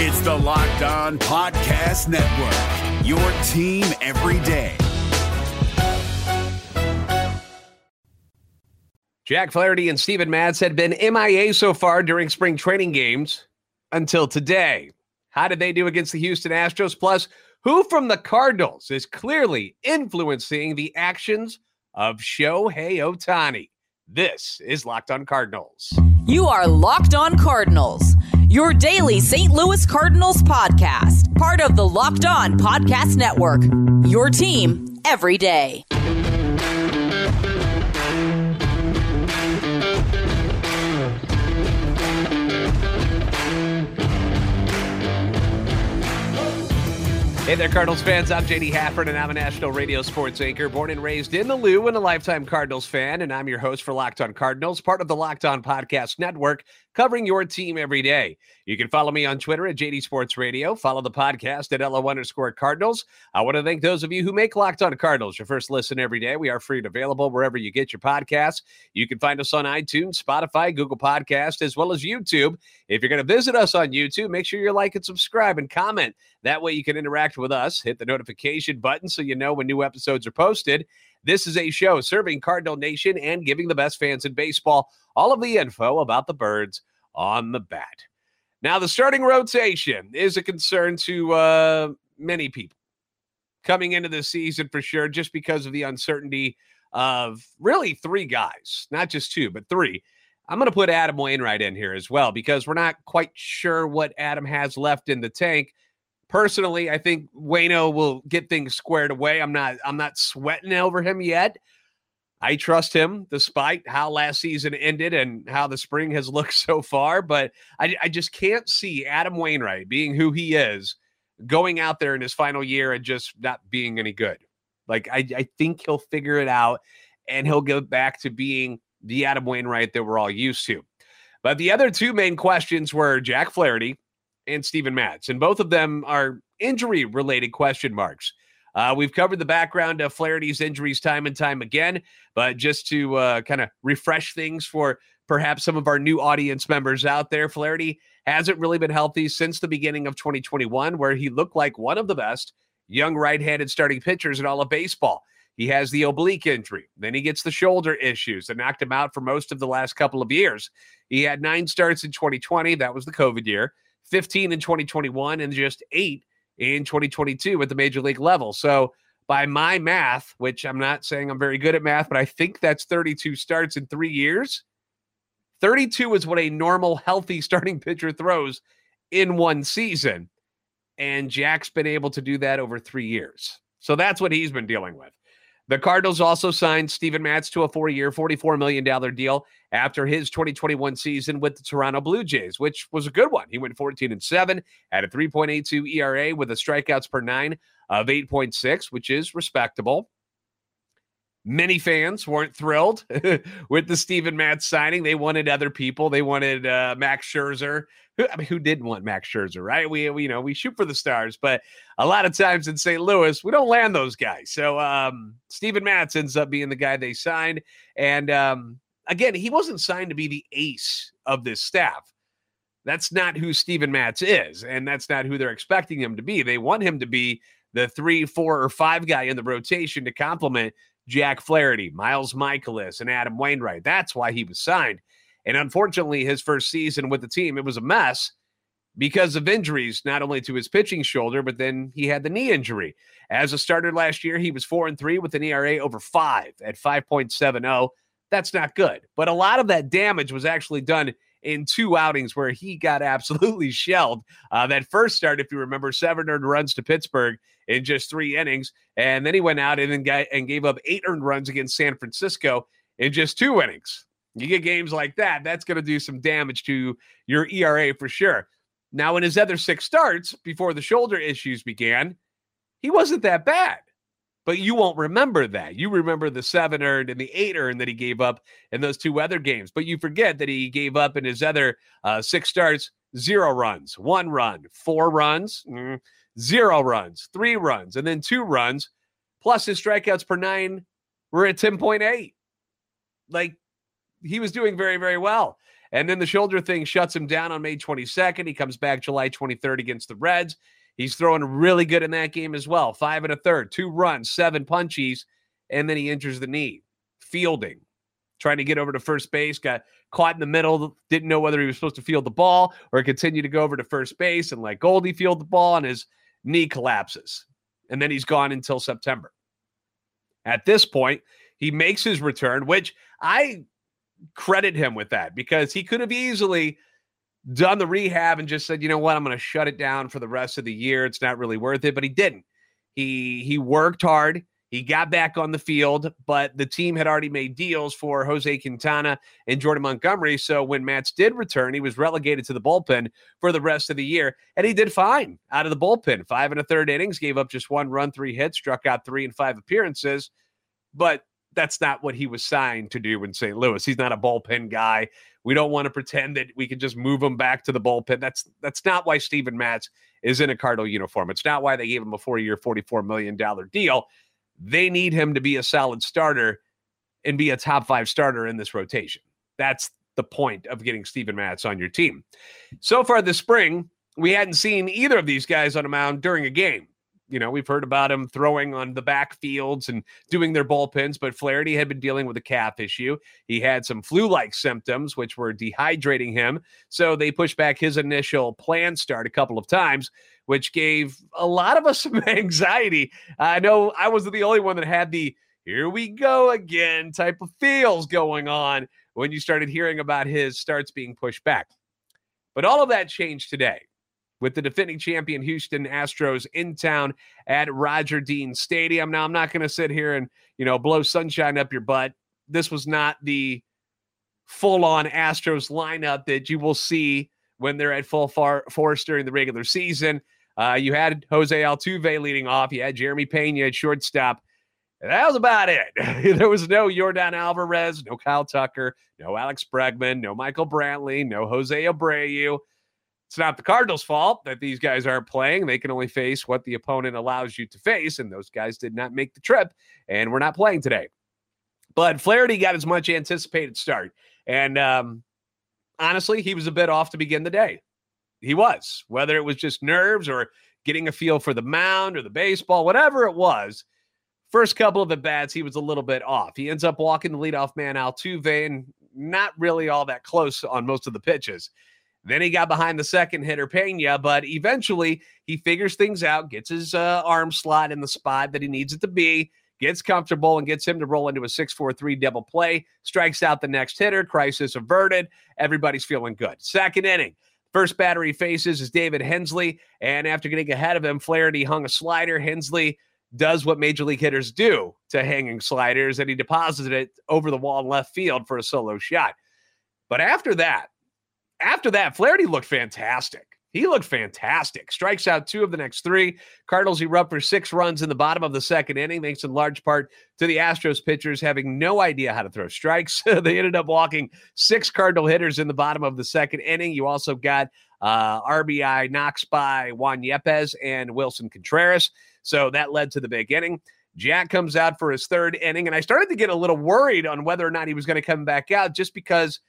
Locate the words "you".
26.24-26.46, 58.66-58.76, 64.10-64.24, 67.56-67.70, 68.94-69.06, 74.58-74.72, 76.72-76.82, 79.22-79.36, 210.24-210.28, 255.52-255.58, 264.34-264.46, 274.56-274.74, 275.74-275.90, 279.84-279.98, 328.82-328.88, 377.28-377.38, 399.32-399.38, 410.56-410.64, 416.48-416.58, 420.74-420.92, 422.72-422.82, 437.58-437.66, 506.92-507.06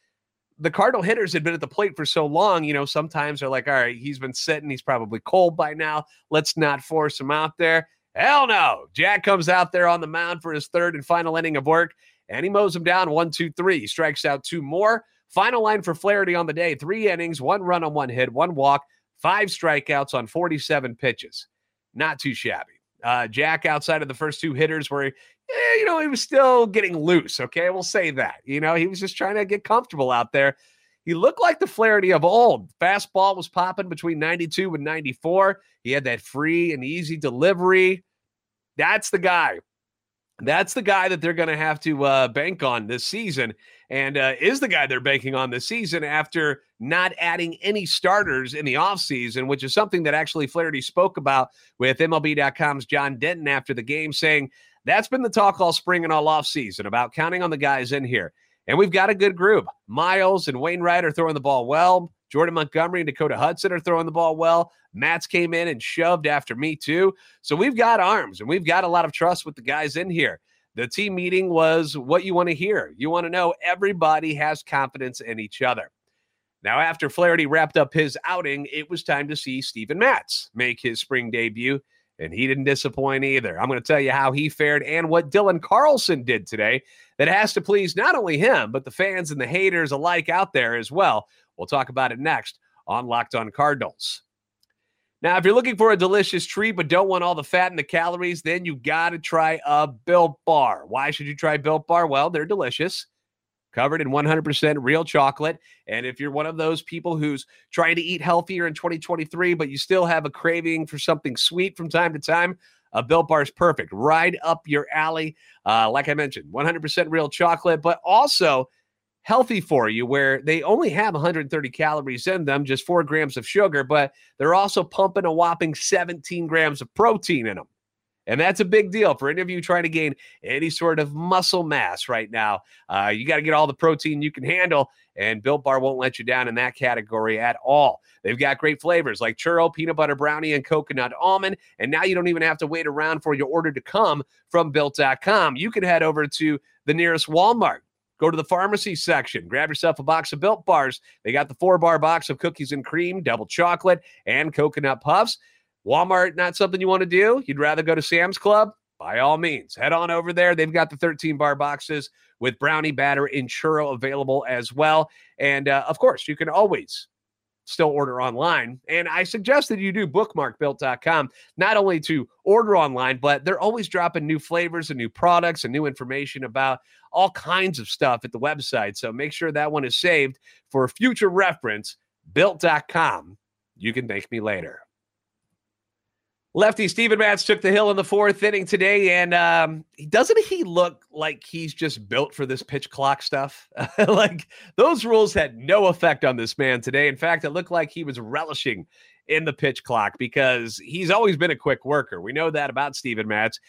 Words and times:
the 0.60 0.72
Cardinal 0.72 1.02
hitters 1.02 1.32
had 1.32 1.44
been 1.44 1.54
at 1.54 1.62
the 1.62 1.68
plate 1.68 1.96
for 1.96 2.06
so 2.06 2.26
long, 2.26 2.64
you 2.64 2.74
know, 2.74 2.86
sometimes 2.86 3.40
they're 3.40 3.50
like, 3.50 3.68
all 3.68 3.74
right, 3.74 3.96
he's 3.96 4.20
been 4.20 4.34
sitting, 4.34 4.70
he's 4.70 4.82
probably 4.82 5.20
cold 5.22 5.56
by 5.56 5.74
now. 5.74 6.04
Let's 6.30 6.58
not 6.58 6.82
force 6.82 7.20
him 7.20 7.32
out 7.32 7.58
there. 7.58 7.88
Hell 8.16 8.48
no. 8.48 8.88
Jack 8.94 9.24
comes 9.24 9.48
out 9.48 9.72
there 9.72 9.88
on 9.88 10.02
the 10.02 10.08
mound 10.08 10.42
for 10.42 10.52
his 10.52 10.68
third 10.68 10.96
and 10.96 11.06
final 11.06 11.38
inning 11.38 11.56
of 11.56 11.66
work, 11.66 11.94
and 12.28 12.44
he 12.44 12.50
mows 12.50 12.76
him 12.76 12.84
down 12.84 13.10
one, 13.10 13.32
two, 13.32 13.52
three. 13.52 13.80
He 13.80 13.88
strikes 13.88 14.26
out 14.26 14.44
two 14.44 14.62
more. 14.62 15.06
Final 15.30 15.64
line 15.64 15.82
for 15.82 15.96
Flaherty 15.96 16.36
on 16.36 16.48
the 16.48 16.54
day 16.54 16.76
three 16.76 17.10
innings, 17.10 17.42
one 17.42 17.62
run 17.62 17.84
on 17.84 17.94
one 17.94 18.10
hit, 18.10 18.34
one 18.34 18.56
walk, 18.56 18.84
five 19.22 19.48
strikeouts 19.48 20.14
on 20.14 20.28
47 20.28 20.96
pitches. 20.96 21.48
Not 21.94 22.20
too 22.20 22.34
shabby. 22.34 22.79
Uh, 23.04 23.28
Jack, 23.28 23.66
outside 23.66 24.02
of 24.02 24.08
the 24.08 24.14
first 24.14 24.42
two 24.42 24.54
hitters, 24.54 24.90
where 24.90 25.04
eh, 25.04 25.76
you 25.78 25.86
know, 25.86 26.00
he 26.00 26.08
was 26.08 26.22
still 26.22 26.66
getting 26.66 26.98
loose. 26.98 27.40
Okay. 27.40 27.70
We'll 27.70 27.84
say 27.84 28.12
that. 28.12 28.42
You 28.44 28.62
know, 28.62 28.76
he 28.76 28.88
was 28.88 29.00
just 29.00 29.18
trying 29.18 29.36
to 29.36 29.46
get 29.46 29.64
comfortable 29.64 30.12
out 30.12 30.32
there. 30.32 30.58
He 31.06 31.14
looked 31.14 31.42
like 31.42 31.60
the 31.60 31.68
Flaherty 31.68 32.12
of 32.12 32.24
old. 32.24 32.70
Fastball 32.80 33.36
was 33.36 33.48
popping 33.48 33.90
between 33.90 34.20
92 34.20 34.76
and 34.76 34.84
94. 34.84 35.60
He 35.84 35.92
had 35.92 36.04
that 36.04 36.22
free 36.22 36.74
and 36.74 36.84
easy 36.84 37.18
delivery. 37.18 38.04
That's 38.78 39.10
the 39.10 39.18
guy. 39.18 39.60
That's 40.42 40.74
the 40.74 40.82
guy 40.82 41.10
that 41.10 41.22
they're 41.22 41.34
going 41.34 41.50
to 41.50 41.58
have 41.58 41.80
to 41.82 42.04
uh, 42.06 42.28
bank 42.30 42.64
on 42.64 42.88
this 42.88 43.06
season, 43.06 43.54
and 43.90 44.18
uh, 44.18 44.34
is 44.40 44.60
the 44.60 44.68
guy 44.68 44.88
they're 44.88 45.00
banking 45.00 45.36
on 45.36 45.50
this 45.50 45.68
season 45.68 46.04
after 46.04 46.62
not 46.80 47.12
adding 47.20 47.58
any 47.62 47.86
starters 47.86 48.54
in 48.54 48.66
the 48.66 48.76
offseason, 48.76 49.48
which 49.48 49.64
is 49.64 49.74
something 49.74 50.04
that 50.04 50.14
actually 50.14 50.48
Flaherty 50.48 50.82
spoke 50.82 51.18
about 51.18 51.50
with 51.78 51.98
MLB.com's 51.98 52.86
John 52.86 53.18
Denton 53.18 53.48
after 53.48 53.74
the 53.74 53.82
game, 53.82 54.14
saying 54.14 54.50
that's 54.86 55.08
been 55.08 55.22
the 55.22 55.30
talk 55.30 55.60
all 55.60 55.74
spring 55.74 56.04
and 56.04 56.14
all 56.14 56.28
off 56.28 56.48
season 56.48 56.86
about 56.86 57.14
counting 57.14 57.44
on 57.44 57.50
the 57.50 57.58
guys 57.58 57.92
in 57.92 58.04
here. 58.04 58.32
And 58.68 58.78
we've 58.78 58.92
got 58.92 59.10
a 59.10 59.16
good 59.16 59.36
group. 59.36 59.66
Miles 59.88 60.48
and 60.48 60.60
Wainwright 60.60 61.04
are 61.04 61.12
throwing 61.12 61.34
the 61.34 61.42
ball 61.42 61.66
well. 61.66 62.14
Jordan 62.32 62.54
Montgomery 62.54 63.02
and 63.02 63.08
Dakota 63.08 63.36
Hudson 63.36 63.72
are 63.72 63.80
throwing 63.80 64.06
the 64.06 64.12
ball 64.12 64.36
well. 64.36 64.72
Matz 64.94 65.28
came 65.28 65.54
in 65.54 65.68
and 65.68 65.82
shoved 65.82 66.28
after 66.28 66.56
me, 66.56 66.76
too. 66.76 67.14
So 67.42 67.56
we've 67.56 67.78
got 67.78 68.00
arms 68.00 68.40
and 68.40 68.50
we've 68.50 68.66
got 68.66 68.84
a 68.84 68.88
lot 68.88 69.06
of 69.06 69.12
trust 69.12 69.46
with 69.46 69.56
the 69.56 69.62
guys 69.62 69.96
in 69.96 70.10
here. 70.10 70.40
The 70.76 70.88
team 70.88 71.16
meeting 71.16 71.50
was 71.50 71.98
what 71.98 72.24
you 72.24 72.34
want 72.34 72.50
to 72.50 72.56
hear. 72.56 72.94
You 72.96 73.10
want 73.10 73.26
to 73.26 73.30
know 73.30 73.54
everybody 73.64 74.34
has 74.36 74.64
confidence 74.64 75.20
in 75.20 75.40
each 75.40 75.62
other. 75.62 75.92
Now, 76.64 76.80
after 76.80 77.10
Flaherty 77.10 77.46
wrapped 77.46 77.78
up 77.78 77.94
his 77.94 78.18
outing, 78.26 78.68
it 78.72 78.90
was 78.90 79.04
time 79.04 79.28
to 79.30 79.36
see 79.36 79.62
Steven 79.62 79.98
Matz 79.98 80.50
make 80.54 80.80
his 80.82 81.00
spring 81.00 81.32
debut, 81.32 81.80
and 82.20 82.34
he 82.34 82.48
didn't 82.48 82.66
disappoint 82.66 83.24
either. 83.24 83.60
I'm 83.60 83.70
going 83.70 83.80
to 83.80 83.86
tell 83.86 84.00
you 84.00 84.12
how 84.12 84.32
he 84.32 84.50
fared 84.50 84.84
and 84.84 85.10
what 85.10 85.32
Dylan 85.32 85.62
Carlson 85.62 86.24
did 86.24 86.46
today 86.46 86.84
that 87.18 87.30
has 87.30 87.54
to 87.54 87.62
please 87.62 87.96
not 87.96 88.16
only 88.16 88.38
him, 88.38 88.72
but 88.72 88.84
the 88.84 88.92
fans 88.92 89.32
and 89.32 89.40
the 89.40 89.48
haters 89.48 89.92
alike 89.92 90.28
out 90.28 90.52
there 90.52 90.76
as 90.76 90.92
well. 90.92 91.28
We'll 91.56 91.68
talk 91.68 91.90
about 91.90 92.12
it 92.12 92.20
next 92.20 92.60
on 92.88 93.08
Locked 93.08 93.36
On 93.36 93.52
Cardinals. 93.52 94.24
Now, 95.22 95.38
if 95.38 95.44
you're 95.44 95.54
looking 95.54 95.76
for 95.76 95.92
a 95.92 95.98
delicious 95.98 96.46
treat 96.46 96.72
but 96.74 96.88
don't 96.88 97.10
want 97.10 97.24
all 97.24 97.36
the 97.36 97.44
fat 97.44 97.72
and 97.72 97.80
the 97.80 97.84
calories, 97.84 98.42
then 98.42 98.64
you 98.64 98.76
got 98.76 99.10
to 99.10 99.20
try 99.20 99.60
a 99.66 99.88
Built 99.88 100.40
Bar. 100.46 100.86
Why 100.88 101.12
should 101.12 101.28
you 101.28 101.36
try 101.36 101.58
Built 101.58 101.88
Bar? 101.88 102.08
Well, 102.08 102.30
they're 102.30 102.46
delicious 102.46 103.06
covered 103.72 104.02
in 104.02 104.10
100% 104.10 104.78
real 104.80 105.04
chocolate. 105.04 105.60
And 105.88 106.06
if 106.06 106.20
you're 106.20 106.32
one 106.32 106.46
of 106.46 106.58
those 106.58 106.82
people 106.82 107.18
who's 107.18 107.46
trying 107.72 107.96
to 107.98 108.02
eat 108.02 108.22
healthier 108.22 108.68
in 108.68 108.74
2023, 108.74 109.54
but 109.54 109.70
you 109.70 109.78
still 109.78 110.06
have 110.06 110.26
a 110.26 110.30
craving 110.30 110.88
for 110.88 110.98
something 110.98 111.36
sweet 111.38 111.78
from 111.78 111.90
time 111.90 112.14
to 112.14 112.20
time, 112.20 112.58
a 112.94 113.04
Built 113.04 113.28
Bar 113.28 113.44
is 113.44 113.52
perfect, 113.52 113.92
right 113.94 114.36
up 114.44 114.62
your 114.66 114.88
alley. 114.94 115.36
Uh, 115.66 115.90
like 115.92 116.10
I 116.10 116.16
mentioned, 116.16 116.52
100% 116.52 117.06
real 117.10 117.30
chocolate, 117.30 117.82
but 117.82 118.00
also 118.04 118.70
healthy 119.24 119.62
for 119.62 119.90
you, 119.90 120.06
where 120.06 120.42
they 120.42 120.64
only 120.64 120.90
have 120.90 121.14
130 121.14 121.70
calories 121.70 122.28
in 122.28 122.46
them, 122.46 122.66
just 122.66 122.86
four 122.86 123.04
grams 123.04 123.38
of 123.38 123.48
sugar, 123.48 123.84
but 123.84 124.14
they're 124.38 124.56
also 124.56 124.84
pumping 124.84 125.26
a 125.26 125.32
whopping 125.32 125.76
17 125.76 126.48
grams 126.48 126.82
of 126.82 126.94
protein 126.94 127.48
in 127.48 127.58
them. 127.58 127.68
And 128.30 128.40
that's 128.40 128.60
a 128.60 128.66
big 128.66 128.92
deal 128.92 129.16
for 129.16 129.30
any 129.30 129.42
of 129.42 129.50
you 129.50 129.60
trying 129.60 129.84
to 129.84 129.90
gain 129.90 130.14
any 130.44 130.70
sort 130.70 131.00
of 131.00 131.16
muscle 131.16 131.64
mass 131.64 132.08
right 132.08 132.30
now. 132.30 132.60
Uh, 132.88 133.12
you 133.14 133.26
got 133.26 133.38
to 133.38 133.42
get 133.42 133.56
all 133.56 133.66
the 133.66 133.74
protein 133.74 134.22
you 134.22 134.32
can 134.32 134.44
handle, 134.44 134.92
and 135.16 135.42
Built 135.42 135.64
Bar 135.64 135.80
won't 135.80 135.98
let 135.98 136.20
you 136.20 136.26
down 136.26 136.48
in 136.48 136.54
that 136.56 136.76
category 136.76 137.40
at 137.40 137.58
all. 137.66 138.02
They've 138.24 138.38
got 138.38 138.60
great 138.60 138.82
flavors 138.82 139.20
like 139.20 139.38
churro, 139.38 139.74
peanut 139.74 139.96
butter 139.96 140.16
brownie, 140.16 140.54
and 140.54 140.64
coconut 140.64 141.12
almond. 141.20 141.58
And 141.80 141.90
now 141.90 142.04
you 142.04 142.14
don't 142.14 142.28
even 142.28 142.44
have 142.44 142.60
to 142.60 142.68
wait 142.68 142.86
around 142.86 143.22
for 143.22 143.34
your 143.34 143.48
order 143.48 143.72
to 143.72 143.82
come 143.82 144.22
from 144.52 144.70
built.com. 144.70 145.56
You 145.56 145.72
can 145.72 145.84
head 145.84 146.04
over 146.04 146.28
to 146.28 146.60
the 146.86 146.94
nearest 146.94 147.26
Walmart. 147.28 147.80
Go 148.20 148.30
to 148.30 148.38
the 148.38 148.44
pharmacy 148.44 148.96
section, 148.96 149.48
grab 149.48 149.70
yourself 149.70 150.00
a 150.00 150.04
box 150.04 150.34
of 150.34 150.40
built 150.40 150.66
bars. 150.66 151.02
They 151.24 151.32
got 151.32 151.48
the 151.48 151.56
four 151.56 151.78
bar 151.78 151.98
box 152.00 152.30
of 152.30 152.38
cookies 152.38 152.72
and 152.72 152.84
cream, 152.84 153.24
double 153.24 153.46
chocolate, 153.46 154.02
and 154.26 154.54
coconut 154.54 155.02
puffs. 155.02 155.38
Walmart, 155.86 156.36
not 156.36 156.56
something 156.56 156.82
you 156.82 156.88
want 156.88 157.02
to 157.02 157.06
do. 157.06 157.42
You'd 157.46 157.60
rather 157.60 157.82
go 157.82 157.96
to 157.96 158.02
Sam's 158.02 158.38
Club? 158.38 158.72
By 159.00 159.20
all 159.20 159.38
means, 159.38 159.76
head 159.76 159.94
on 159.94 160.12
over 160.12 160.34
there. 160.34 160.56
They've 160.56 160.72
got 160.72 160.90
the 160.90 160.98
13 160.98 161.38
bar 161.38 161.56
boxes 161.56 162.10
with 162.42 162.60
brownie 162.60 162.92
batter 162.92 163.28
and 163.28 163.48
churro 163.48 163.94
available 163.94 164.46
as 164.48 164.74
well. 164.74 165.10
And 165.38 165.70
uh, 165.70 165.86
of 165.88 166.00
course, 166.00 166.28
you 166.28 166.36
can 166.36 166.50
always 166.50 167.08
still 167.70 167.90
order 167.90 168.22
online. 168.22 168.80
And 168.90 169.08
I 169.08 169.24
suggest 169.24 169.70
that 169.70 169.80
you 169.80 169.92
do 169.92 170.08
bookmark 170.08 170.58
built.com, 170.60 171.30
not 171.58 171.78
only 171.78 172.00
to 172.02 172.28
order 172.44 172.76
online, 172.76 173.18
but 173.18 173.46
they're 173.46 173.60
always 173.60 173.88
dropping 173.88 174.26
new 174.26 174.40
flavors 174.40 174.90
and 174.90 174.98
new 174.98 175.10
products 175.10 175.64
and 175.64 175.72
new 175.72 175.86
information 175.86 176.44
about 176.44 176.80
all 177.12 177.30
kinds 177.32 177.80
of 177.80 177.88
stuff 177.88 178.22
at 178.24 178.32
the 178.32 178.40
website. 178.40 178.98
So 178.98 179.12
make 179.12 179.34
sure 179.34 179.52
that 179.52 179.72
one 179.72 179.86
is 179.86 179.98
saved 179.98 180.40
for 180.72 180.88
future 180.88 181.30
reference. 181.30 181.98
Built.com. 182.34 183.38
You 183.78 183.94
can 183.94 184.08
thank 184.08 184.30
me 184.32 184.40
later. 184.40 184.82
Lefty 186.56 186.88
Steven 186.88 187.20
Matz 187.20 187.46
took 187.46 187.62
the 187.62 187.72
hill 187.72 187.92
in 187.92 187.96
the 187.96 188.04
fourth 188.04 188.42
inning 188.42 188.66
today, 188.66 189.12
and 189.12 189.36
um, 189.36 189.86
doesn't 190.10 190.40
he 190.46 190.64
look 190.64 191.06
like 191.12 191.44
he's 191.44 191.76
just 191.76 192.10
built 192.10 192.34
for 192.34 192.48
this 192.48 192.64
pitch 192.64 192.90
clock 192.90 193.22
stuff? 193.22 193.70
like 194.08 194.48
those 194.76 195.06
rules 195.06 195.32
had 195.32 195.56
no 195.58 195.88
effect 195.88 196.26
on 196.26 196.38
this 196.38 196.58
man 196.58 196.82
today. 196.82 197.08
In 197.08 197.18
fact, 197.18 197.46
it 197.46 197.52
looked 197.52 197.70
like 197.70 197.92
he 197.92 198.04
was 198.04 198.20
relishing 198.20 198.88
in 199.28 199.46
the 199.46 199.54
pitch 199.54 199.84
clock 199.84 200.18
because 200.18 200.78
he's 200.78 201.12
always 201.12 201.38
been 201.38 201.52
a 201.52 201.56
quick 201.56 201.86
worker. 201.86 202.20
We 202.20 202.34
know 202.34 202.50
that 202.50 202.72
about 202.72 202.96
Steven 202.96 203.28
Matz. 203.28 203.60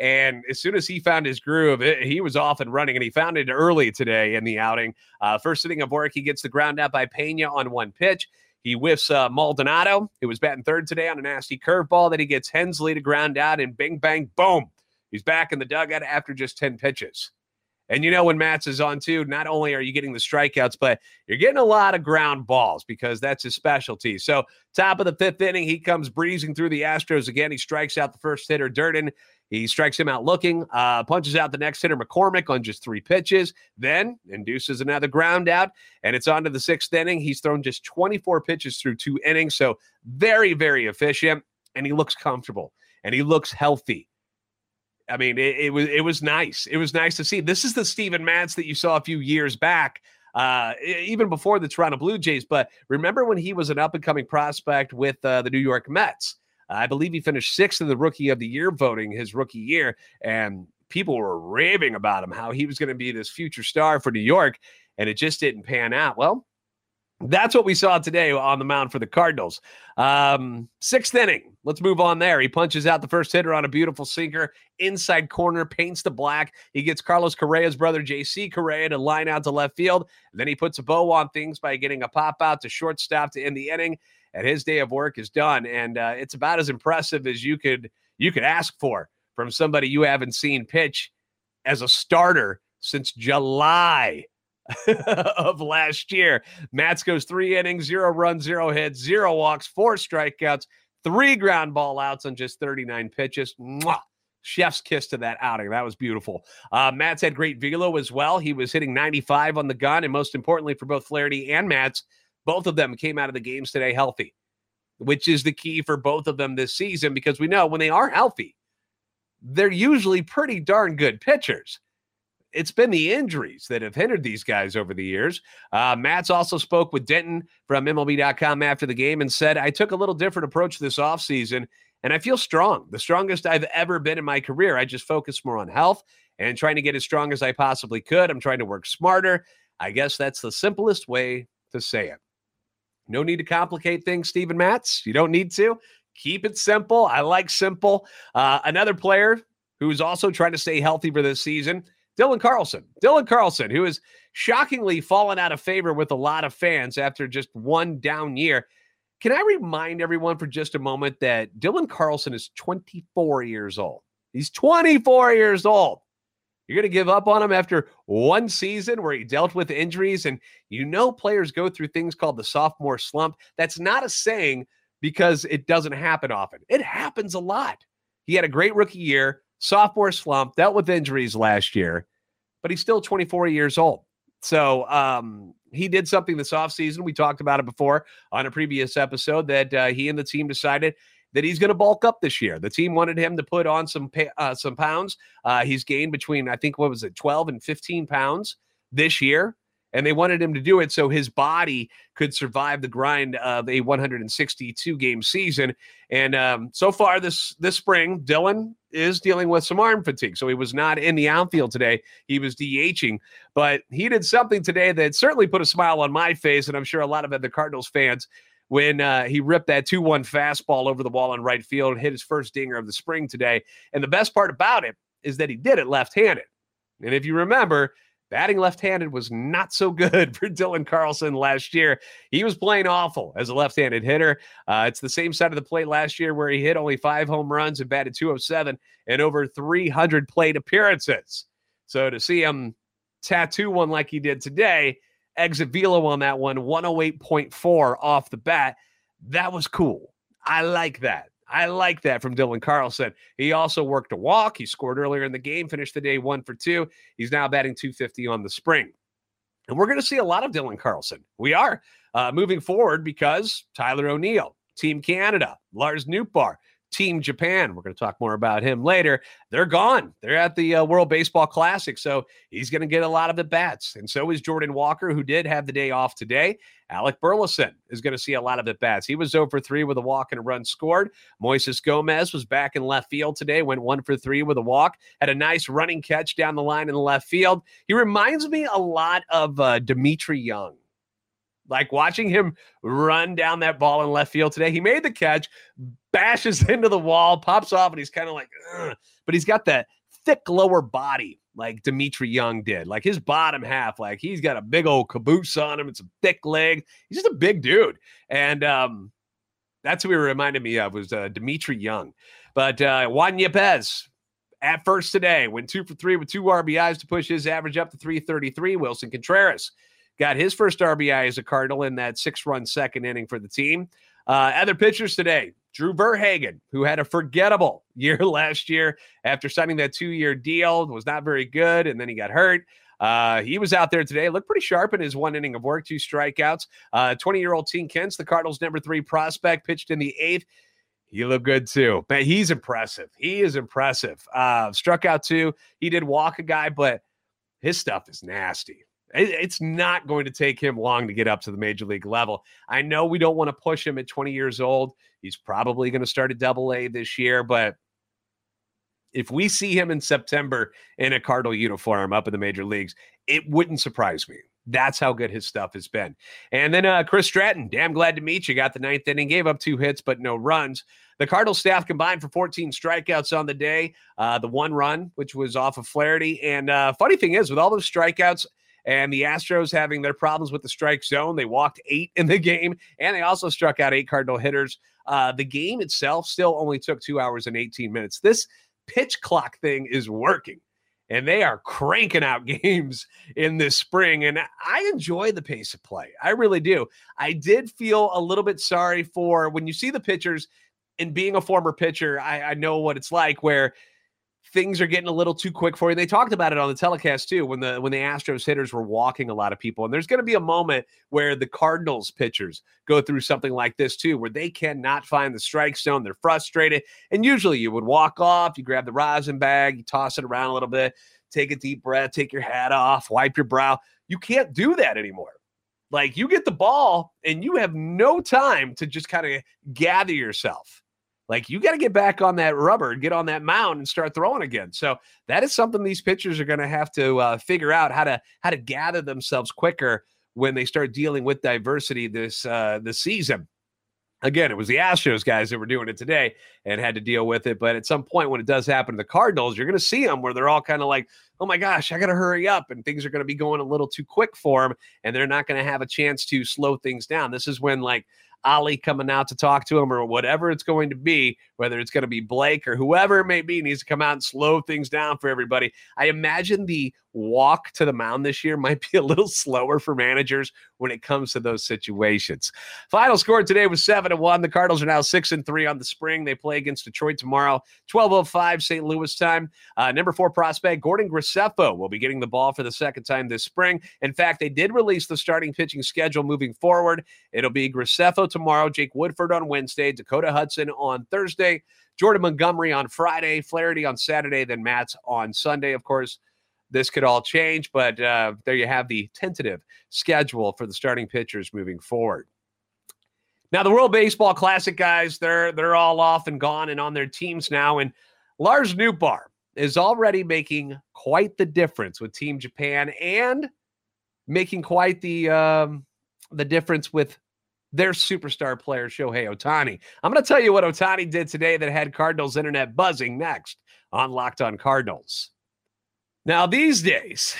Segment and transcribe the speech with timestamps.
[0.00, 3.02] And as soon as he found his groove, it, he was off and running, and
[3.04, 4.92] he found it early today in the outing.
[5.20, 8.28] Uh, first inning of work, he gets the ground out by Pena on one pitch.
[8.64, 12.10] He whiffs uh, Maldonado, who was batting third today on a nasty curveball.
[12.10, 14.70] Then he gets Hensley to ground out, and bing, bang, boom.
[15.10, 17.30] He's back in the dugout after just 10 pitches.
[17.90, 20.78] And you know, when Matz is on too, not only are you getting the strikeouts,
[20.80, 24.18] but you're getting a lot of ground balls because that's his specialty.
[24.18, 24.44] So,
[24.74, 27.50] top of the fifth inning, he comes breezing through the Astros again.
[27.50, 29.10] He strikes out the first hitter, Durden.
[29.50, 33.00] He strikes him out looking, uh, punches out the next hitter, McCormick, on just three
[33.00, 35.70] pitches, then induces another ground out,
[36.02, 37.20] and it's on to the sixth inning.
[37.20, 42.14] He's thrown just 24 pitches through two innings, so very, very efficient, and he looks
[42.14, 42.72] comfortable
[43.04, 44.08] and he looks healthy.
[45.08, 46.66] I mean, it, it, was it was nice.
[46.66, 47.40] It was nice to see.
[47.40, 50.00] This is the Steven Matz that you saw a few years back,
[50.34, 52.46] uh, even before the Toronto Blue Jays.
[52.46, 55.90] But remember when he was an up and coming prospect with uh, the New York
[55.90, 56.36] Mets?
[56.68, 59.96] I believe he finished sixth in the Rookie of the Year voting his rookie year,
[60.22, 64.00] and people were raving about him, how he was going to be this future star
[64.00, 64.58] for New York,
[64.98, 66.16] and it just didn't pan out.
[66.16, 66.46] Well,
[67.20, 69.60] that's what we saw today on the mound for the Cardinals.
[69.96, 71.54] Um, sixth inning.
[71.64, 72.40] Let's move on there.
[72.40, 76.54] He punches out the first hitter on a beautiful sinker, inside corner, paints the black.
[76.72, 80.08] He gets Carlos Correa's brother, JC Correa, to line out to left field.
[80.32, 83.30] And then he puts a bow on things by getting a pop out to shortstop
[83.32, 83.98] to end the inning.
[84.34, 85.64] And his day of work is done.
[85.64, 89.88] And uh, it's about as impressive as you could you could ask for from somebody
[89.88, 91.12] you haven't seen pitch
[91.64, 94.24] as a starter since July
[95.36, 96.44] of last year.
[96.72, 100.66] Matz goes three innings, zero runs, zero hits, zero walks, four strikeouts,
[101.02, 103.54] three ground ball outs on just 39 pitches.
[103.60, 104.00] Mwah!
[104.42, 105.70] Chef's kiss to that outing.
[105.70, 106.44] That was beautiful.
[106.70, 108.38] Uh, Matz had great velo as well.
[108.38, 110.04] He was hitting 95 on the gun.
[110.04, 112.02] And most importantly, for both Flaherty and Matz,
[112.44, 114.34] both of them came out of the games today healthy,
[114.98, 117.90] which is the key for both of them this season because we know when they
[117.90, 118.56] are healthy,
[119.42, 121.80] they're usually pretty darn good pitchers
[122.54, 125.42] it's been the injuries that have hindered these guys over the years.
[125.72, 129.90] Uh, Matz also spoke with Denton from MLB.com after the game and said, I took
[129.90, 131.66] a little different approach this offseason
[132.02, 134.76] and I feel strong, the strongest I've ever been in my career.
[134.76, 136.02] I just focus more on health
[136.38, 138.30] and trying to get as strong as I possibly could.
[138.30, 139.44] I'm trying to work smarter.
[139.80, 142.18] I guess that's the simplest way to say it.
[143.08, 145.02] No need to complicate things, Steven Matz.
[145.04, 145.78] You don't need to.
[146.14, 147.06] Keep it simple.
[147.06, 148.06] I like simple.
[148.34, 149.40] Uh, another player
[149.80, 151.84] who's also trying to stay healthy for this season
[152.18, 152.84] Dylan Carlson.
[153.02, 154.00] Dylan Carlson, who has
[154.32, 158.66] shockingly fallen out of favor with a lot of fans after just one down year.
[159.20, 164.02] Can I remind everyone for just a moment that Dylan Carlson is 24 years old?
[164.32, 166.00] He's 24 years old.
[166.66, 170.26] You're going to give up on him after one season where he dealt with injuries.
[170.26, 170.40] And
[170.70, 173.36] you know, players go through things called the sophomore slump.
[173.58, 174.66] That's not a saying
[175.00, 177.84] because it doesn't happen often, it happens a lot.
[178.26, 182.06] He had a great rookie year, sophomore slump, dealt with injuries last year,
[182.62, 184.00] but he's still 24 years old.
[184.40, 187.00] So um, he did something this offseason.
[187.00, 190.48] We talked about it before on a previous episode that uh, he and the team
[190.48, 190.94] decided
[191.34, 192.58] that he's going to bulk up this year.
[192.58, 195.18] The team wanted him to put on some uh, some pounds.
[195.44, 198.56] Uh, he's gained between I think what was it, 12 and 15 pounds
[198.92, 199.56] this year,
[199.92, 203.68] and they wanted him to do it so his body could survive the grind of
[203.68, 205.74] a 162 game season.
[206.10, 210.46] And um, so far this this spring, Dylan is dealing with some arm fatigue, so
[210.46, 212.00] he was not in the outfield today.
[212.28, 213.18] He was DHing,
[213.54, 216.84] but he did something today that certainly put a smile on my face, and I'm
[216.84, 218.28] sure a lot of the Cardinals fans
[218.68, 222.12] when uh, he ripped that 2 1 fastball over the wall in right field, hit
[222.12, 223.62] his first dinger of the spring today.
[223.92, 226.44] And the best part about it is that he did it left handed.
[227.02, 227.94] And if you remember,
[228.30, 232.00] batting left handed was not so good for Dylan Carlson last year.
[232.30, 234.40] He was playing awful as a left handed hitter.
[234.66, 237.28] Uh, it's the same side of the plate last year where he hit only five
[237.28, 241.46] home runs and batted 207 and over 300 plate appearances.
[241.86, 242.74] So to see him
[243.22, 244.98] tattoo one like he did today,
[245.36, 248.76] exit velo on that one, 108.4 off the bat.
[249.28, 250.14] That was cool.
[250.44, 251.30] I like that.
[251.48, 253.14] I like that from Dylan Carlson.
[253.36, 254.58] He also worked a walk.
[254.58, 256.88] He scored earlier in the game, finished the day one for two.
[257.16, 258.92] He's now batting 250 on the spring.
[259.68, 261.22] And we're going to see a lot of Dylan Carlson.
[261.38, 261.82] We are
[262.14, 266.56] uh, moving forward because Tyler O'Neill, Team Canada, Lars Nootbaar,
[266.94, 267.74] Team Japan.
[267.74, 269.22] We're going to talk more about him later.
[269.50, 270.14] They're gone.
[270.22, 271.98] They're at the uh, World Baseball Classic.
[271.98, 273.96] So he's going to get a lot of the bats.
[273.96, 276.58] And so is Jordan Walker, who did have the day off today.
[276.90, 279.06] Alec Burleson is going to see a lot of the bats.
[279.06, 281.10] He was over three with a walk and a run scored.
[281.42, 284.96] Moises Gomez was back in left field today, went one for three with a walk,
[285.20, 287.62] had a nice running catch down the line in the left field.
[287.88, 290.76] He reminds me a lot of uh, Dmitri Young.
[291.68, 295.48] Like watching him run down that ball in left field today, he made the catch,
[296.12, 298.96] bashes into the wall, pops off, and he's kind of like, Ugh.
[299.26, 299.86] but he's got that
[300.24, 302.86] thick lower body like Dmitri Young did.
[302.86, 305.88] Like his bottom half, like he's got a big old caboose on him.
[305.88, 306.84] It's a thick leg.
[307.08, 307.98] He's just a big dude.
[308.28, 309.12] And um,
[309.82, 312.12] that's who he reminded me of was uh, Dmitri Young.
[312.54, 314.08] But uh, Juan Yepez
[314.62, 317.90] at first today went two for three with two RBIs to push his average up
[317.90, 318.76] to 333.
[318.76, 319.72] Willson Contreras
[320.18, 323.48] got his first RBI as a Cardinal in that six run second inning for the
[323.48, 323.88] team.
[324.26, 329.76] Uh, other pitchers today Drew Verhagen, who had a forgettable year last year after signing
[329.78, 332.62] that two year deal, was not very good, and then he got hurt.
[333.00, 335.84] Uh, he was out there today, looked pretty sharp in his one inning of work,
[335.84, 336.68] two strikeouts.
[337.18, 340.46] 20 uh, year old Tink Hence, the Cardinals' number three prospect, pitched in the eighth.
[341.06, 342.04] He looked good too.
[342.08, 343.10] Man, he's impressive.
[343.18, 344.24] He is impressive.
[344.32, 345.54] Uh, struck out two.
[345.78, 347.02] He did walk a guy, but
[347.60, 351.50] his stuff is nasty it's not going to take him long to get up to
[351.50, 352.44] the major league level.
[352.68, 354.92] I know we don't want to push him at 20 years old.
[355.22, 357.76] He's probably going to start at double A this year, but
[359.12, 362.94] if we see him in September in a Cardinal uniform up in the major leagues,
[363.26, 364.36] it wouldn't surprise me.
[364.66, 366.16] That's how good his stuff has been.
[366.50, 368.54] And then uh, Chris Stratton, damn glad to meet you.
[368.54, 370.84] Got the ninth inning, gave up two hits, but no runs.
[371.18, 373.94] The Cardinal staff combined for 14 strikeouts on the day.
[374.18, 376.42] Uh, the one run, which was off of Flaherty.
[376.42, 378.46] And uh, funny thing is, with all those strikeouts,
[378.84, 381.36] and the Astros having their problems with the strike zone.
[381.36, 384.78] They walked eight in the game, and they also struck out eight Cardinal hitters.
[385.06, 388.20] Uh, the game itself still only took two hours and 18 minutes.
[388.20, 388.46] This
[388.86, 390.60] pitch clock thing is working,
[391.08, 394.24] and they are cranking out games in this spring.
[394.24, 396.10] And I enjoy the pace of play.
[396.22, 396.86] I really do.
[397.18, 400.48] I did feel a little bit sorry for when you see the pitchers.
[401.00, 403.74] And being a former pitcher, I, I know what it's like where
[404.54, 405.96] things are getting a little too quick for you.
[405.96, 408.84] They talked about it on the telecast too when the when the Astros hitters were
[408.84, 409.84] walking a lot of people.
[409.84, 413.76] And there's going to be a moment where the Cardinals pitchers go through something like
[413.76, 416.04] this too, where they cannot find the strike zone.
[416.04, 416.84] They're frustrated.
[417.10, 420.50] And usually you would walk off, you grab the rosin bag, you toss it around
[420.50, 420.94] a little bit,
[421.32, 423.78] take a deep breath, take your hat off, wipe your brow.
[424.06, 425.32] You can't do that anymore.
[425.90, 430.14] Like you get the ball and you have no time to just kind of gather
[430.14, 430.83] yourself
[431.28, 433.88] like you got to get back on that rubber, and get on that mound, and
[433.88, 434.72] start throwing again.
[434.72, 434.96] So
[435.28, 438.20] that is something these pitchers are going to have to uh, figure out how to
[438.40, 443.48] how to gather themselves quicker when they start dealing with diversity this uh, this season.
[444.22, 446.34] Again, it was the Astros guys that were doing it today
[446.64, 447.58] and had to deal with it.
[447.58, 450.06] But at some point, when it does happen to the Cardinals, you're going to see
[450.06, 451.10] them where they're all kind of like,
[451.40, 452.70] oh my gosh, I got to hurry up.
[452.70, 454.78] And things are going to be going a little too quick for them.
[455.02, 457.32] And they're not going to have a chance to slow things down.
[457.32, 458.06] This is when, like,
[458.44, 461.90] Ollie coming out to talk to him or whatever it's going to be, whether it's
[461.90, 464.60] going to be Blake or whoever it may be, needs to come out and slow
[464.60, 465.72] things down for everybody.
[465.96, 469.94] I imagine the walk to the mound this year might be a little slower for
[469.94, 472.52] managers when it comes to those situations.
[472.90, 474.42] Final score today was seven and one.
[474.42, 476.24] The Cardinals are now six and three on the spring.
[476.24, 478.84] They play against Detroit tomorrow, 1205 St.
[478.84, 479.50] Louis time.
[479.76, 483.28] Uh, number four prospect Gordon Graceffo will be getting the ball for the second time
[483.28, 483.80] this spring.
[484.02, 487.04] In fact, they did release the starting pitching schedule moving forward.
[487.32, 491.62] It'll be Graceffo tomorrow, Jake Woodford on Wednesday, Dakota Hudson on Thursday,
[491.96, 495.72] Jordan Montgomery on Friday, Flaherty on Saturday, then Matz on Sunday.
[495.72, 496.18] Of course,
[496.70, 501.06] this could all change, but uh, there you have the tentative schedule for the starting
[501.06, 502.26] pitchers moving forward.
[503.52, 507.06] Now, the World Baseball Classic guys, they're they're all off and gone and on their
[507.06, 507.78] teams now.
[507.78, 507.92] And
[508.38, 509.20] Lars Nootbaar
[509.54, 513.48] is already making quite the difference with Team Japan and
[514.26, 515.86] making quite the um,
[516.32, 517.16] the difference with
[517.74, 519.80] their superstar player Shohei Ohtani.
[520.02, 523.58] I'm going to tell you what Ohtani did today that had Cardinals internet buzzing next
[523.92, 525.30] on Locked On Cardinals.
[526.24, 527.36] Now, these days,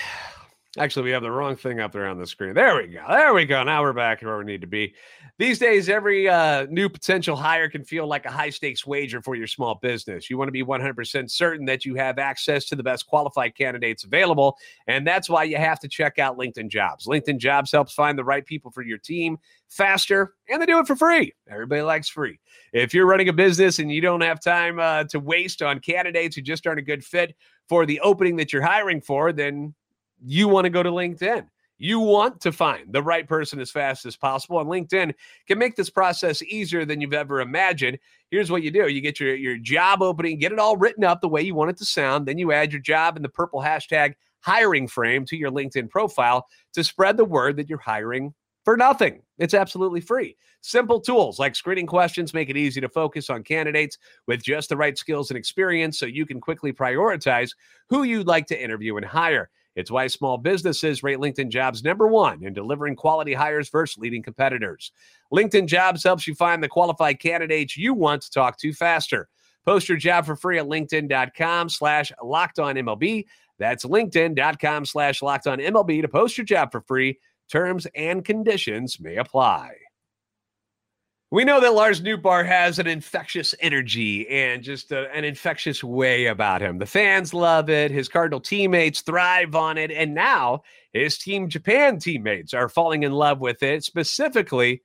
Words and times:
actually, 0.79 1.05
we 1.05 1.11
have 1.11 1.23
the 1.23 1.31
wrong 1.31 1.57
thing 1.57 1.81
up 1.81 1.93
there 1.93 2.07
on 2.07 2.19
the 2.19 2.27
screen. 2.27 2.55
There 2.55 2.77
we 2.77 2.89
go. 2.89 3.05
There 3.09 3.35
we 3.35 3.45
go. 3.45 3.63
Now 3.63 3.83
we're 3.83 3.93
back 3.93 4.23
where 4.23 4.39
we 4.39 4.45
need 4.45 4.61
to 4.61 4.67
be. 4.67 4.95
These 5.39 5.59
days, 5.59 5.89
every 5.89 6.29
uh, 6.29 6.67
new 6.71 6.89
potential 6.89 7.37
hire 7.37 7.69
can 7.69 7.85
feel 7.85 8.07
like 8.07 8.25
a 8.27 8.31
high 8.31 8.51
stakes 8.51 8.87
wager 8.87 9.21
for 9.21 9.35
your 9.35 9.47
small 9.47 9.77
business. 9.77 10.31
You 10.31 10.39
want 10.39 10.49
to 10.49 10.53
be 10.53 10.63
100% 10.63 11.31
certain 11.31 11.67
that 11.67 11.85
you 11.85 11.95
have 11.97 12.19
access 12.19 12.67
to 12.67 12.77
the 12.77 12.83
best 12.83 13.07
qualified 13.07 13.57
candidates 13.57 14.05
available. 14.05 14.57
And 14.87 15.07
that's 15.07 15.29
why 15.29 15.45
you 15.45 15.57
have 15.57 15.81
to 15.81 15.89
check 15.89 16.19
out 16.19 16.39
LinkedIn 16.39 16.69
Jobs. 16.69 17.07
LinkedIn 17.07 17.39
Jobs 17.39 17.73
helps 17.73 17.93
find 17.93 18.19
the 18.19 18.25
right 18.25 18.45
people 18.45 18.71
for 18.71 18.83
your 18.83 18.99
team 18.99 19.39
faster, 19.69 20.35
and 20.49 20.63
they 20.63 20.67
do 20.67 20.79
it 20.79 20.87
for 20.87 20.95
free. 20.95 21.33
Everybody 21.51 21.83
likes 21.83 22.09
free. 22.09 22.39
If 22.73 22.95
you're 22.95 23.07
running 23.07 23.29
a 23.29 23.33
business 23.33 23.81
and 23.81 23.91
you 23.91 24.01
don't 24.01 24.21
have 24.21 24.41
time 24.41 24.79
uh, 24.79 25.05
to 25.05 25.19
waste 25.19 25.63
on 25.63 25.81
candidates 25.81 26.37
who 26.37 26.43
just 26.43 26.67
aren't 26.67 26.79
a 26.79 26.83
good 26.83 27.05
fit, 27.05 27.35
for 27.69 27.87
the 27.87 28.01
opening 28.01 28.37
that 28.37 28.53
you're 28.53 28.63
hiring 28.63 29.01
for, 29.01 29.33
then 29.33 29.75
you 30.25 30.49
want 30.49 30.65
to 30.65 30.71
go 30.71 30.83
to 30.83 30.91
LinkedIn. 30.91 31.47
You 31.77 31.99
want 31.99 32.41
to 32.43 32.53
find 32.53 32.93
the 32.93 33.03
right 33.03 33.29
person 33.29 33.61
as 33.61 33.71
fast 33.71 34.07
as 34.07 34.17
possible. 34.17 34.61
And 34.61 34.71
LinkedIn 34.71 35.13
can 35.49 35.59
make 35.59 35.75
this 35.75 35.91
process 35.91 36.41
easier 36.43 36.85
than 36.85 37.01
you've 37.01 37.13
ever 37.13 37.41
imagined. 37.41 37.99
Here's 38.31 38.51
what 38.51 38.63
you 38.63 38.71
do 38.71 38.89
you 38.89 39.01
get 39.01 39.19
your, 39.19 39.35
your 39.35 39.59
job 39.59 40.01
opening, 40.01 40.39
get 40.39 40.53
it 40.53 40.59
all 40.59 40.77
written 40.77 41.05
up 41.05 41.21
the 41.21 41.29
way 41.29 41.43
you 41.43 41.55
want 41.55 41.71
it 41.71 41.77
to 41.79 41.85
sound. 41.85 42.27
Then 42.27 42.39
you 42.39 42.53
add 42.53 42.73
your 42.73 42.81
job 42.81 43.17
in 43.17 43.23
the 43.23 43.29
purple 43.29 43.61
hashtag 43.61 44.15
hiring 44.41 44.87
frame 44.87 45.25
to 45.25 45.37
your 45.37 45.51
LinkedIn 45.51 45.91
profile 45.91 46.47
to 46.75 46.85
spread 46.85 47.17
the 47.17 47.25
word 47.25 47.57
that 47.57 47.69
you're 47.69 47.79
hiring 47.79 48.35
for 48.65 48.77
nothing. 48.77 49.23
It's 49.39 49.55
absolutely 49.55 50.01
free. 50.01 50.37
Simple 50.61 51.01
tools 51.01 51.39
like 51.39 51.55
screening 51.55 51.87
questions 51.87 52.33
make 52.33 52.49
it 52.49 52.57
easy 52.57 52.81
to 52.81 52.89
focus 52.89 53.29
on 53.29 53.43
candidates 53.43 53.99
with 54.27 54.43
just 54.43 54.71
the 54.71 54.77
right 54.77 54.97
skills 54.97 55.31
and 55.31 55.37
experience 55.37 55.99
so 55.99 56.07
you 56.07 56.25
can 56.25 56.41
quickly 56.41 56.73
prioritize 56.73 57.51
who 57.91 58.05
you'd 58.05 58.27
like 58.27 58.47
to 58.47 58.63
interview 58.63 58.97
and 58.97 59.05
hire. 59.05 59.51
It's 59.77 59.91
why 59.91 60.07
small 60.07 60.39
businesses 60.39 61.03
rate 61.03 61.19
LinkedIn 61.19 61.49
jobs 61.49 61.83
number 61.83 62.07
one 62.07 62.45
in 62.45 62.53
delivering 62.53 62.97
quality 62.97 63.35
hires 63.35 63.69
versus 63.69 63.99
leading 63.99 64.23
competitors. 64.23 64.93
LinkedIn 65.33 65.67
jobs 65.67 66.05
helps 66.05 66.27
you 66.27 66.35
find 66.35 66.63
the 66.63 66.69
qualified 66.69 67.19
candidates 67.21 67.77
you 67.77 67.95
want 67.95 68.23
to 68.23 68.31
talk 68.31 68.59
to 68.59 68.73
faster. 68.73 69.29
Post 69.65 69.89
your 69.89 69.99
job 69.99 70.27
for 70.27 70.37
free 70.37 70.59
at 70.59 70.67
LinkedIn.com 70.67 71.69
slash 71.69 72.13
locked 72.23 72.59
on 72.59 72.77
MLB. 72.77 73.25
That's 73.59 73.85
LinkedIn.com 73.85 74.85
slash 74.85 75.23
locked 75.23 75.47
on 75.47 75.59
MLB 75.59 76.03
to 76.03 76.09
post 76.09 76.37
your 76.37 76.45
job 76.45 76.71
for 76.71 76.83
free. 76.83 77.19
Terms 77.51 77.87
and 77.95 78.25
conditions 78.25 78.99
may 79.01 79.17
apply. 79.17 79.75
We 81.31 81.45
know 81.45 81.61
that 81.61 81.75
Lars 81.75 82.01
Nootbaar 82.01 82.47
has 82.47 82.79
an 82.79 82.87
infectious 82.87 83.55
energy 83.59 84.29
and 84.29 84.63
just 84.63 84.93
a, 84.93 85.11
an 85.13 85.25
infectious 85.25 85.83
way 85.83 86.27
about 86.27 86.61
him. 86.61 86.79
The 86.79 86.87
fans 86.87 87.35
love 87.35 87.69
it. 87.69 87.91
His 87.91 88.09
Cardinal 88.09 88.41
teammates 88.41 89.01
thrive 89.01 89.55
on 89.57 89.77
it. 89.77 89.91
And 89.91 90.15
now 90.15 90.63
his 90.93 91.19
Team 91.19 91.49
Japan 91.49 91.99
teammates 91.99 92.55
are 92.55 92.69
falling 92.69 93.03
in 93.03 93.13
love 93.13 93.41
with 93.41 93.63
it, 93.63 93.83
specifically, 93.83 94.83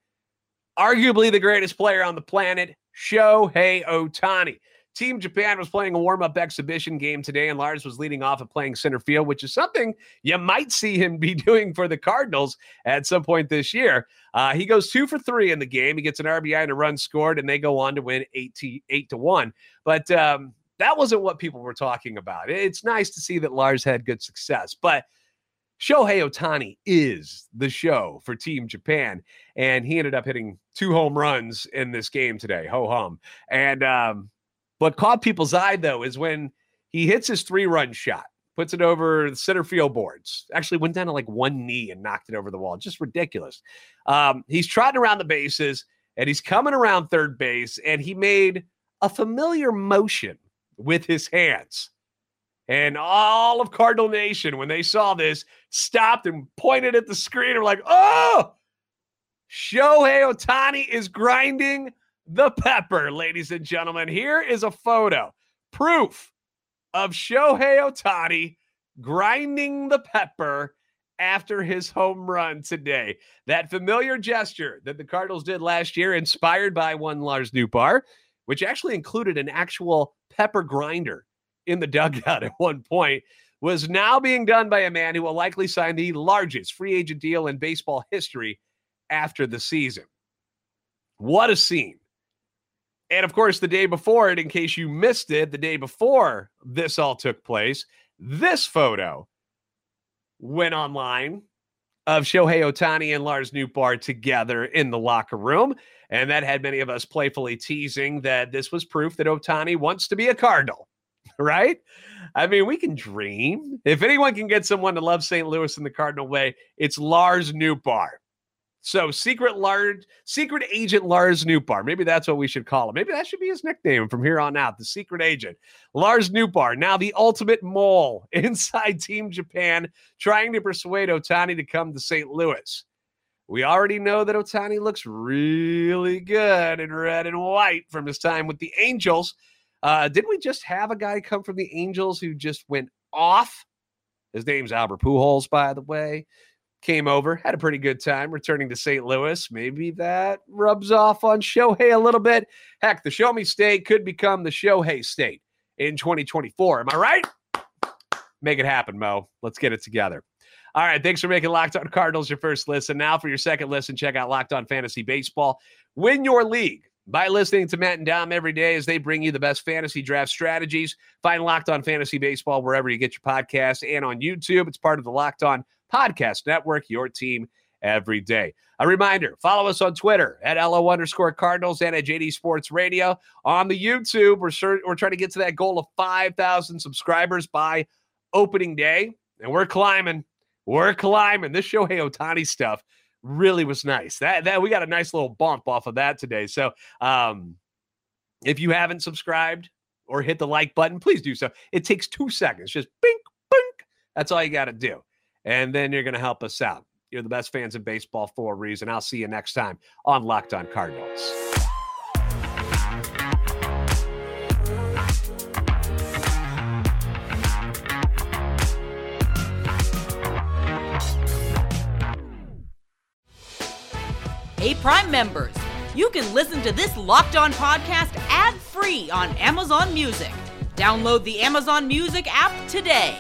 arguably 0.78 1.32
the 1.32 1.40
greatest 1.40 1.78
player 1.78 2.04
on 2.04 2.16
the 2.16 2.22
planet, 2.22 2.76
Shohei 2.98 3.86
Ohtani. 3.86 4.60
Team 4.96 5.20
Japan 5.20 5.58
was 5.58 5.70
playing 5.70 5.96
a 5.96 6.00
warm 6.00 6.22
up 6.22 6.38
exhibition 6.38 6.98
game 6.98 7.22
today, 7.22 7.50
and 7.50 7.58
Lars 7.58 7.86
was 7.86 8.00
leading 8.00 8.22
off 8.22 8.42
and 8.42 8.50
playing 8.50 8.76
center 8.76 9.00
field, 9.00 9.28
which 9.28 9.44
is 9.44 9.54
something 9.54 9.94
you 10.24 10.38
might 10.38 10.72
see 10.72 10.98
him 10.98 11.18
be 11.18 11.34
doing 11.36 11.74
for 11.74 11.88
the 11.88 11.98
Cardinals 11.98 12.58
at 12.86 13.06
some 13.06 13.24
point 13.24 13.50
this 13.50 13.74
year. 13.74 14.08
Uh, 14.34 14.54
he 14.54 14.66
goes 14.66 14.92
two 14.92 15.08
for 15.08 15.18
three 15.18 15.52
in 15.52 15.60
the 15.60 15.66
game. 15.66 15.96
He 15.96 16.02
gets 16.02 16.20
an 16.20 16.26
RBI 16.26 16.64
and 16.64 16.72
a 16.72 16.76
run 16.76 16.98
scored, 16.98 17.40
and 17.40 17.48
they 17.48 17.60
go 17.60 17.78
on 17.78 17.96
to 17.96 18.02
win 18.02 18.26
eight 18.34 18.56
to, 18.56 18.80
eight 18.90 19.10
to 19.10 19.18
one. 19.18 19.54
But 19.86 20.10
um, 20.12 20.54
that 20.80 20.98
wasn't 20.98 21.22
what 21.22 21.40
people 21.40 21.62
were 21.62 21.74
talking 21.74 22.18
about. 22.18 22.50
It's 22.50 22.84
nice 22.84 23.10
to 23.12 23.22
see 23.22 23.40
that 23.40 23.54
Lars 23.54 23.84
had 23.84 24.06
good 24.06 24.22
success, 24.22 24.74
but 24.74 25.06
Shohei 25.80 26.30
Ohtani 26.30 26.78
is 26.86 27.48
the 27.56 27.70
show 27.70 28.22
for 28.26 28.36
Team 28.36 28.68
Japan, 28.68 29.24
and 29.56 29.86
he 29.86 29.98
ended 29.98 30.14
up 30.14 30.26
hitting 30.26 30.58
two 30.76 30.92
home 30.92 31.18
runs 31.18 31.66
in 31.68 31.92
this 31.92 32.10
game 32.10 32.38
today. 32.38 32.68
Ho 32.68 32.90
hum! 32.90 33.20
And 33.50 33.84
um, 33.84 34.30
what 34.80 34.98
caught 34.98 35.22
people's 35.22 35.54
eye, 35.54 35.76
though, 35.76 36.04
is 36.04 36.18
when 36.18 36.52
he 36.92 37.06
hits 37.06 37.28
his 37.28 37.44
three 37.44 37.68
run 37.68 37.94
shot, 37.94 38.26
puts 38.58 38.74
it 38.74 38.82
over 38.82 39.30
the 39.30 39.36
center 39.36 39.64
field 39.64 39.94
boards, 39.94 40.46
actually 40.54 40.80
went 40.80 40.96
down 40.96 41.06
to 41.06 41.12
like 41.12 41.30
one 41.30 41.66
knee 41.66 41.92
and 41.92 42.02
knocked 42.02 42.30
it 42.30 42.36
over 42.36 42.50
the 42.50 42.58
wall. 42.58 42.78
Just 42.78 43.00
ridiculous. 43.00 43.62
Um, 44.06 44.44
he's 44.48 44.68
trotting 44.68 45.00
around 45.00 45.20
the 45.20 45.26
bases 45.26 45.86
and 46.18 46.28
he's 46.28 46.42
coming 46.42 46.74
around 46.74 47.08
third 47.08 47.38
base 47.38 47.78
and 47.86 48.02
he 48.02 48.14
made 48.14 48.64
a 49.02 49.10
familiar 49.10 49.72
motion 49.72 50.38
with 50.78 51.06
his 51.06 51.28
hands. 51.28 51.92
And 52.68 52.98
all 52.98 53.62
of 53.62 53.72
Cardinal 53.72 54.10
Nation, 54.10 54.58
when 54.58 54.68
they 54.68 54.84
saw 54.84 55.14
this, 55.14 55.44
stopped 55.72 56.28
and 56.28 56.48
pointed 56.56 56.96
at 56.96 57.08
the 57.08 57.16
screen 57.16 57.52
and 57.52 57.60
were 57.60 57.66
like, 57.66 57.82
oh, 57.86 58.54
Shohei 59.50 60.32
Ohtani 60.32 60.88
is 60.88 61.08
grinding 61.08 61.92
the 62.30 62.52
pepper, 62.52 63.12
ladies 63.12 63.52
and 63.52 63.66
gentlemen. 63.66 64.08
Here 64.08 64.40
is 64.40 64.62
a 64.64 64.70
photo, 64.70 65.34
proof 65.72 66.32
of 66.94 67.12
Shohei 67.12 67.80
Ohtani 67.80 68.58
grinding 69.02 69.90
the 69.90 70.00
pepper 70.00 70.76
after 71.18 71.64
his 71.64 71.90
home 71.90 72.30
run 72.30 72.62
today. 72.62 73.18
That 73.48 73.72
familiar 73.72 74.18
gesture 74.20 74.80
that 74.86 74.98
the 74.98 75.04
Cardinals 75.04 75.44
did 75.44 75.60
last 75.62 75.98
year, 75.98 76.14
inspired 76.14 76.74
by 76.74 76.94
one 76.94 77.20
Lars 77.20 77.52
Nootbaar, 77.52 78.02
which 78.46 78.62
actually 78.62 78.94
included 78.94 79.38
an 79.38 79.50
actual 79.50 80.16
pepper 80.30 80.62
grinder 80.62 81.26
in 81.66 81.80
the 81.80 81.88
dugout 81.88 82.44
at 82.44 82.54
one 82.60 82.84
point, 82.84 83.24
was 83.60 83.90
now 83.90 84.20
being 84.20 84.46
done 84.46 84.70
by 84.70 84.82
a 84.82 84.92
man 84.92 85.16
who 85.16 85.24
will 85.24 85.34
likely 85.34 85.68
sign 85.68 85.96
the 85.96 86.14
largest 86.14 86.74
free 86.74 86.94
agent 86.94 87.22
deal 87.22 87.48
in 87.48 87.58
baseball 87.58 88.04
history 88.12 88.60
after 89.10 89.48
the 89.48 89.60
season. 89.60 90.06
What 91.18 91.50
a 91.50 91.56
scene. 91.56 91.99
And 93.12 93.26
of 93.26 93.34
course, 93.34 93.60
the 93.60 93.68
day 93.68 93.86
before 93.86 94.30
it, 94.30 94.40
in 94.40 94.50
case 94.50 94.78
you 94.78 94.88
missed 94.88 95.32
it, 95.32 95.52
the 95.52 95.58
day 95.58 95.78
before 95.78 96.52
this 96.64 97.00
all 97.00 97.16
took 97.16 97.44
place, 97.44 97.86
this 98.20 98.66
photo 98.66 99.28
went 100.40 100.74
online 100.74 101.44
of 102.06 102.24
Shohei 102.24 102.62
Ohtani 102.62 103.14
and 103.14 103.24
Lars 103.24 103.52
Nootbaar 103.52 104.00
together 104.00 104.66
in 104.66 104.90
the 104.90 104.98
locker 104.98 105.38
room. 105.38 105.76
And 106.10 106.30
that 106.30 106.44
had 106.44 106.64
many 106.64 106.80
of 106.80 106.90
us 106.90 107.06
playfully 107.06 107.56
teasing 107.56 108.22
that 108.22 108.52
this 108.52 108.72
was 108.72 108.84
proof 108.84 109.16
that 109.18 109.28
Ohtani 109.28 109.76
wants 109.76 110.08
to 110.08 110.16
be 110.16 110.28
a 110.28 110.36
Cardinal, 110.36 110.88
right? 111.40 111.78
I 112.36 112.48
mean, 112.48 112.66
we 112.66 112.78
can 112.78 112.96
dream. 112.96 113.80
If 113.86 114.02
anyone 114.02 114.34
can 114.34 114.48
get 114.48 114.66
someone 114.66 114.96
to 114.96 115.02
love 115.02 115.24
St. 115.24 115.48
Louis 115.48 115.78
in 115.78 115.84
the 115.84 115.90
Cardinal 115.90 116.28
way, 116.28 116.56
it's 116.78 116.98
Lars 116.98 117.54
Nootbaar. 117.54 118.10
So 118.82 119.12
secret 119.12 119.58
large 119.58 120.06
secret 120.26 120.64
agent 120.72 121.06
Lars 121.06 121.44
Nootbaar. 121.44 121.84
Maybe 121.84 122.04
that's 122.04 122.28
what 122.28 122.38
we 122.38 122.48
should 122.48 122.66
call 122.66 122.90
him. 122.90 122.96
Maybe 122.96 123.12
that 123.12 123.28
should 123.28 123.40
be 123.40 123.50
his 123.50 123.64
nickname 123.64 124.08
from 124.08 124.24
here 124.24 124.40
on 124.40 124.56
out. 124.56 124.78
The 124.78 124.86
secret 124.86 125.22
agent. 125.22 125.58
Lars 125.94 126.30
Nootbaar, 126.30 126.78
now 126.78 126.96
the 126.96 127.14
ultimate 127.18 127.62
mole 127.62 128.28
inside 128.32 129.02
Team 129.02 129.32
Japan, 129.32 129.90
trying 130.20 130.54
to 130.54 130.62
persuade 130.62 131.10
Ohtani 131.10 131.58
to 131.58 131.64
come 131.66 131.94
to 131.94 132.00
St. 132.00 132.30
Louis. 132.30 132.86
We 133.50 133.64
already 133.64 133.98
know 133.98 134.24
that 134.24 134.36
Ohtani 134.36 134.80
looks 134.80 135.06
really 135.08 136.20
good 136.20 136.80
in 136.80 136.94
red 136.94 137.26
and 137.26 137.40
white 137.40 137.84
from 137.90 138.06
his 138.06 138.20
time 138.20 138.46
with 138.46 138.60
the 138.60 138.72
Angels. 138.80 139.34
Uh, 139.82 140.08
did 140.08 140.26
we 140.30 140.38
just 140.38 140.64
have 140.64 140.92
a 140.92 140.96
guy 140.96 141.20
come 141.20 141.42
from 141.42 141.56
the 141.56 141.74
Angels 141.74 142.20
who 142.20 142.36
just 142.36 142.64
went 142.68 142.90
off? 143.12 143.66
His 144.34 144.46
name's 144.46 144.72
Albert 144.72 145.02
Pujols, 145.02 145.50
by 145.50 145.74
the 145.74 145.82
way. 145.82 146.28
Came 146.82 147.10
over, 147.10 147.36
had 147.36 147.54
a 147.54 147.58
pretty 147.58 147.78
good 147.78 148.02
time 148.02 148.32
returning 148.32 148.70
to 148.70 148.76
St. 148.76 149.06
Louis. 149.06 149.52
Maybe 149.52 149.92
that 149.92 150.40
rubs 150.48 150.92
off 150.92 151.26
on 151.26 151.42
Shohei 151.42 151.94
a 151.94 151.98
little 151.98 152.22
bit. 152.22 152.48
Heck, 152.82 153.04
the 153.04 153.12
Show 153.12 153.34
Me 153.34 153.44
State 153.44 153.86
could 153.86 154.06
become 154.06 154.44
the 154.44 154.50
Shohei 154.50 155.04
State 155.04 155.42
in 155.78 155.98
2024. 155.98 156.80
Am 156.80 156.88
I 156.90 156.96
right? 156.96 157.28
Make 158.42 158.60
it 158.60 158.66
happen, 158.66 158.98
Mo. 158.98 159.28
Let's 159.42 159.58
get 159.58 159.74
it 159.74 159.84
together. 159.84 160.24
All 160.76 160.86
right. 160.86 161.02
Thanks 161.02 161.20
for 161.20 161.28
making 161.28 161.50
Locked 161.50 161.76
On 161.76 161.88
Cardinals 161.88 162.30
your 162.30 162.38
first 162.38 162.68
listen. 162.68 162.98
Now, 162.98 163.18
for 163.18 163.28
your 163.28 163.38
second 163.38 163.70
listen, 163.70 163.96
check 163.96 164.16
out 164.16 164.30
Locked 164.30 164.54
On 164.54 164.66
Fantasy 164.66 165.02
Baseball. 165.02 165.60
Win 165.96 166.24
your 166.24 166.44
league 166.44 166.84
by 167.08 167.28
listening 167.28 167.68
to 167.68 167.78
Matt 167.78 167.98
and 167.98 168.06
Dom 168.06 168.32
every 168.32 168.54
day 168.54 168.76
as 168.76 168.86
they 168.86 169.00
bring 169.00 169.24
you 169.24 169.32
the 169.32 169.40
best 169.40 169.66
fantasy 169.66 170.02
draft 170.02 170.30
strategies. 170.32 170.96
Find 171.24 171.44
Locked 171.44 171.70
On 171.70 171.82
Fantasy 171.82 172.20
Baseball 172.20 172.62
wherever 172.62 172.88
you 172.88 172.98
get 172.98 173.14
your 173.14 173.34
podcast 173.34 173.84
and 173.88 174.06
on 174.06 174.22
YouTube. 174.22 174.68
It's 174.68 174.78
part 174.78 175.00
of 175.00 175.06
the 175.06 175.12
Locked 175.12 175.44
On 175.44 175.66
Podcast 175.94 176.46
Network, 176.48 176.90
your 176.90 177.10
team 177.10 177.48
every 177.82 178.22
day. 178.22 178.54
A 178.80 178.88
reminder 178.88 179.36
follow 179.42 179.70
us 179.70 179.82
on 179.82 179.94
Twitter 179.94 180.40
at 180.44 180.56
LO 180.56 180.90
underscore 180.90 181.34
Cardinals 181.34 181.82
and 181.82 181.96
at 181.96 182.06
JD 182.06 182.32
Sports 182.32 182.72
Radio. 182.72 183.18
On 183.44 183.68
the 183.68 183.78
YouTube, 183.78 184.40
we're, 184.40 184.80
we're 184.86 184.96
trying 184.96 185.12
to 185.12 185.18
get 185.18 185.32
to 185.32 185.40
that 185.40 185.56
goal 185.56 185.78
of 185.78 185.86
5,000 185.98 186.80
subscribers 186.80 187.46
by 187.48 187.86
opening 188.34 188.76
day, 188.76 189.12
and 189.42 189.52
we're 189.52 189.66
climbing. 189.66 190.24
We're 190.66 190.94
climbing. 190.94 191.52
This 191.52 191.68
Shohei 191.68 192.10
Ohtani 192.10 192.48
stuff 192.48 192.84
really 193.22 193.66
was 193.66 193.84
nice. 193.84 194.20
That 194.20 194.46
that 194.46 194.62
we 194.62 194.70
got 194.70 194.84
a 194.84 194.88
nice 194.88 195.14
little 195.14 195.30
bump 195.30 195.68
off 195.68 195.88
of 195.88 195.96
that 195.96 196.18
today. 196.18 196.48
So 196.48 196.72
um 197.02 197.56
if 198.46 198.60
you 198.60 198.72
haven't 198.72 199.02
subscribed 199.02 199.70
or 200.08 200.22
hit 200.22 200.40
the 200.40 200.48
like 200.48 200.74
button, 200.76 201.00
please 201.00 201.22
do 201.22 201.36
so. 201.36 201.50
It 201.72 201.84
takes 201.84 202.08
two 202.08 202.30
seconds. 202.30 202.72
Just 202.72 202.88
bink, 203.02 203.22
bink. 203.52 203.86
That's 204.16 204.32
all 204.32 204.42
you 204.42 204.50
got 204.50 204.66
to 204.66 204.74
do. 204.74 205.04
And 205.50 205.74
then 205.74 205.92
you're 205.92 206.04
going 206.04 206.14
to 206.14 206.20
help 206.20 206.44
us 206.44 206.62
out. 206.62 206.86
You're 207.10 207.24
the 207.24 207.30
best 207.30 207.52
fans 207.52 207.74
of 207.74 207.84
baseball 207.84 208.28
for 208.36 208.54
a 208.54 208.56
reason. 208.56 208.88
I'll 208.88 209.02
see 209.02 209.18
you 209.18 209.28
next 209.28 209.54
time 209.54 209.80
on 210.06 210.24
Locked 210.24 210.54
On 210.54 210.68
Cardinals. 210.68 211.20
Hey, 224.60 224.76
Prime 224.76 225.10
members, 225.10 225.56
you 225.96 226.12
can 226.12 226.32
listen 226.36 226.62
to 226.62 226.72
this 226.72 226.96
Locked 226.96 227.36
On 227.36 227.52
podcast 227.54 228.16
ad 228.30 228.54
free 228.54 229.10
on 229.10 229.36
Amazon 229.38 229.96
Music. 229.96 230.32
Download 230.76 231.24
the 231.24 231.40
Amazon 231.40 231.88
Music 231.88 232.28
app 232.30 232.54
today. 232.68 233.18